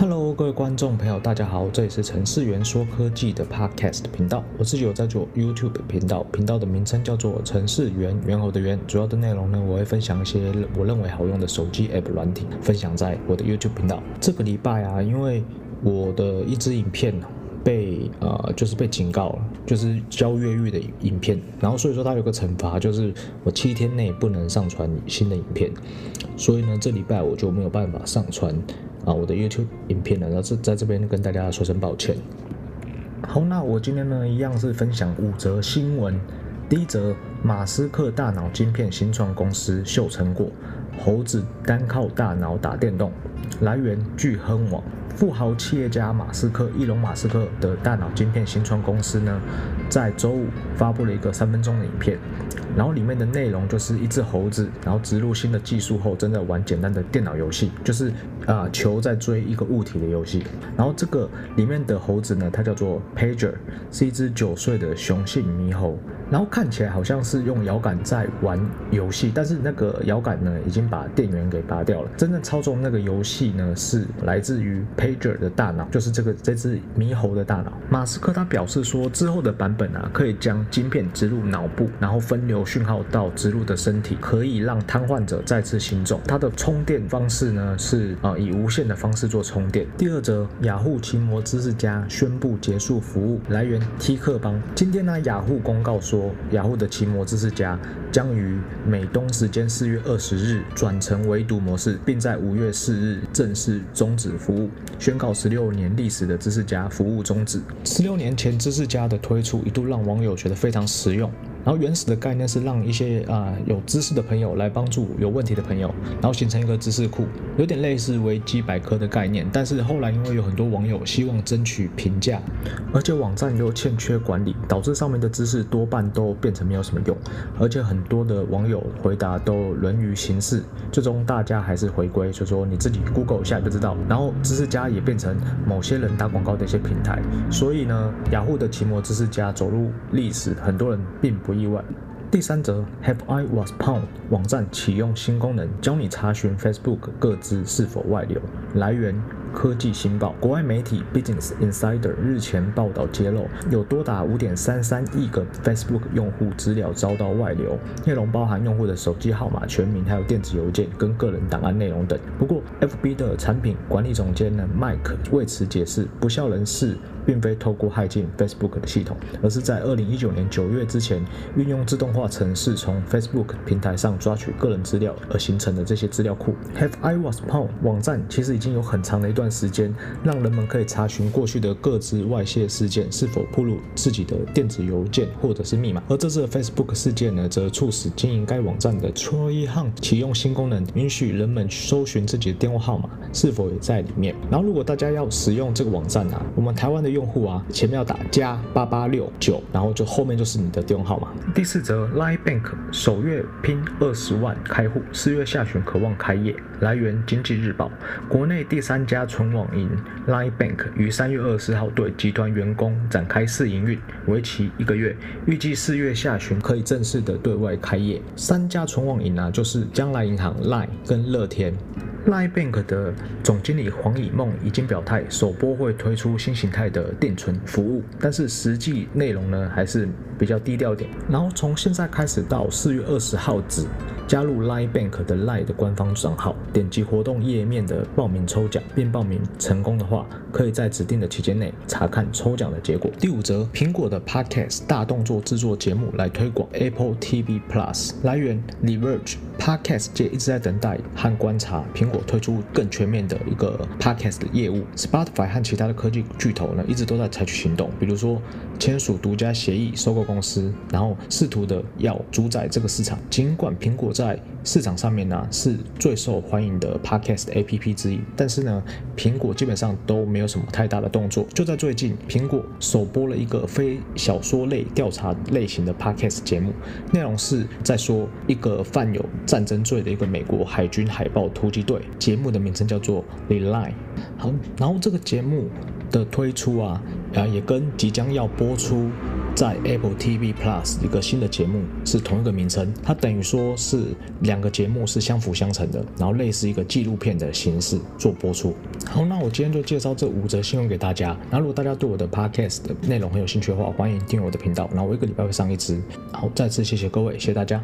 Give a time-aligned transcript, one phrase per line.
[0.00, 4.42] Hello，各位观众朋友，大家好，这里是程式员说科技的 Podcast 频道。
[4.56, 8.80] 我自己有在做 YouTube 频道，频道的名称叫做程式员，猿猴的猿。
[8.86, 10.40] 主要的内容呢，我会分享一些
[10.74, 14.02] 我认为好用的手机 App 软体，分享在我的 YouTube 频道。
[14.18, 15.44] 这个礼拜啊，因为
[15.82, 17.14] 我的一支影片
[17.62, 23.12] 被呃，就是被警告了，就是教越狱的影片，然后所以说它有个惩罚，就是
[23.44, 25.70] 我七天内不能上传新的影片，
[26.36, 28.54] 所以呢，这礼拜我就没有办法上传。
[29.06, 32.14] 啊，我的 YouTube 影片了，然后是在这边跟大家说声抱歉。
[33.26, 36.20] 好，那我今天呢，一样是分享五则新闻。
[36.68, 40.48] 第一则，马斯克大脑晶片新创公司秀成果，
[41.02, 43.10] 猴子单靠大脑打电动。
[43.62, 44.82] 来源：巨亨网。
[45.16, 49.40] 富豪企业家马斯克，伊隆马斯克的大脑晶片新创公司呢，
[49.88, 52.18] 在周五发布了一个三分钟的影片，
[52.76, 58.12] 然后里面的内容就是一只猴子，然后植入新的技术后，正在玩简单的电脑游戏，就是
[58.46, 60.42] 啊、球在追一个物体的游戏。
[60.76, 63.52] 然后这个里面的猴子呢，它叫做 Pager，
[63.90, 65.98] 是一只九岁的雄性猕猴。
[66.30, 68.58] 然后看起来好像是用摇杆在玩
[68.92, 72.10] 游戏，但是那个摇杆呢，已经把电源给拔掉了。
[72.16, 77.72] 真正操纵那个游戏呢，是来自于 Pager 的大脑，就是这个这只猕猴的大脑。
[77.88, 86.20] 马斯克他表示说，之后的版本啊，可以将晶片植入脑部，然后分流讯号到植入的身体，可以让瘫痪者再次行走。
[86.26, 89.86] 它的充电方式呢，是啊、以无线的方式做充电。
[89.96, 94.60] 第二则，雅虎奇摩知识家宣布结束服务，来源 T 客邦。
[94.74, 96.30] 今天呢，雅虎公告说。
[96.50, 97.78] 雅虎的奇摩知识家
[98.10, 104.68] 将于美东时间四月二十日转成围堵模式，并在五月四日正式终止服务，
[104.98, 107.60] 宣告十六年历史的知识家服务终止。
[107.84, 111.30] 十六年前，知识家的推出一度让网友觉得非常实用。
[111.64, 117.24] 然后原始的概念是让一些啊、有知识的朋友来帮助有问题的朋友，然后形成一个知识库，
[117.58, 119.46] 有点类似维基百科的概念。
[119.52, 122.40] 但是后来因为有很多网友希望争取评价，
[122.94, 127.14] 而且网站又欠缺管理，导致上面的知识多半都变成没有什么用，
[127.58, 133.94] 而且很多的网友回答都沦于形式，最终大家还是回归，就说你自己 Google 一下就知道。
[134.08, 137.20] 然后知识家也变成某些人打广告的一些平台，
[137.50, 141.49] 所以呢，雅虎的奇摩知识家走入历史，很多人并不。
[141.50, 141.82] 不意外。
[142.30, 148.40] 第三则，Have I Was Pawned 网站启用新功能，教你查询 Facebook 各资是否外流。
[148.74, 149.20] 来源。
[149.52, 162.18] 科技新报，国外媒体 Business Insider 日前报道揭露，有多达五点三三亿个 Facebook 用户资料遭到外流，内容包含用户的手机号码、全名，还有电子邮件跟个人档案内容等。
[162.38, 166.96] 不过，FB 的产品管理总监呢，Mike 为此解释，不肖人士
[167.26, 171.20] 并非透过骇进 Facebook 的系统，而是在二零一九年九月之前，
[171.56, 176.54] 运用自动化程式从 Facebook 平台上抓取个人资料而形成的这些资料库。
[176.78, 179.39] Have I Was pawn 网站其实已经有很长的一段。
[179.40, 186.02] 段时间，让人们可以查询过去的各自外泄事件是否暴露自己的电子邮件或者是密码。
[186.08, 194.34] 而这次的 Facebook 事件呢，则促使经营该网站的 Troy Hunt 启用新功能，允许人们搜寻自己的电话号码是否也在里面。
[194.50, 201.28] 然后，如果大家要使用这个网站啊，我们台湾的用户啊，前面要打加八八六九，然后就后面就是你的电话号码。
[201.54, 206.54] 第四则，Line Bank 首月拼二十万开户，四月下旬渴望开业。
[206.80, 207.90] 来源：经济日报。
[208.28, 209.29] 国内第三家。
[209.30, 209.88] 存网银
[210.26, 213.96] Line Bank 于三月二十号对集团员工展开试营运，
[214.26, 218.20] 为期一个月，预计四月下旬可以正式的对外开业。
[218.34, 221.72] 三家存网银啊，就是将来银行、Line 跟乐天。
[222.26, 230.08] Line Bank 的总经理黄以梦已经表态，首波会推出新形态的定存服务，但是实际内容呢还是
[230.38, 231.08] 比较低调点。
[231.28, 233.84] 然后从现在开始到四月二十号止。
[234.28, 243.10] 加入 Line Bank 的 Line 的官方账号，点击活动页面的报名抽奖，并报名成功的话，可以在指定的期间内查看抽奖的结果。
[243.18, 248.12] 第五则，苹果的 Podcast 大动作制作节目来推广 Apple TV Plus。
[248.22, 249.34] 来源：The Verge。
[249.58, 254.84] Podcast 界一直在等待和观察苹果推出更全面的一个 Podcast 的业务。
[254.96, 258.40] Spotify 和其他的科技巨头呢，一直都在采取行动，比如说
[258.78, 263.18] 签署独家协议收购公司，然后试图的要主宰这个市场。
[263.30, 268.82] 尽管苹果在市场上面呢是最受欢迎的 Podcast APP 之一，但是呢，
[269.16, 271.46] 苹果基本上都没有什么太大的动作。
[271.54, 276.72] 就在最近，苹果首播了一个非小说类调查类型的 Podcast 节目，
[277.12, 283.88] 内容是在说一个犯有战争罪的一个美国海军海豹突击队，节目的名称叫做《The Line》。
[284.36, 285.68] 好，然后这个节目
[286.10, 287.02] 的推出啊，
[287.34, 289.08] 啊，也跟即将要播出
[289.54, 294.02] 在 Apple TV Plus 一个新的节目，是同一个名称，它等于说是
[294.40, 298.74] 两个节目是相辅相成的，然后类似一个纪录片的形式做播出。
[299.06, 301.36] 好，那我今天就介绍这五则新闻给大家。
[301.50, 304.88] 那如果大家对我的 Podcast 的内容很有兴趣的话，欢迎订阅我的频道。
[304.92, 306.00] 然后我一个礼拜会上一支。
[306.32, 307.82] 好，再次谢谢各位，谢谢大家。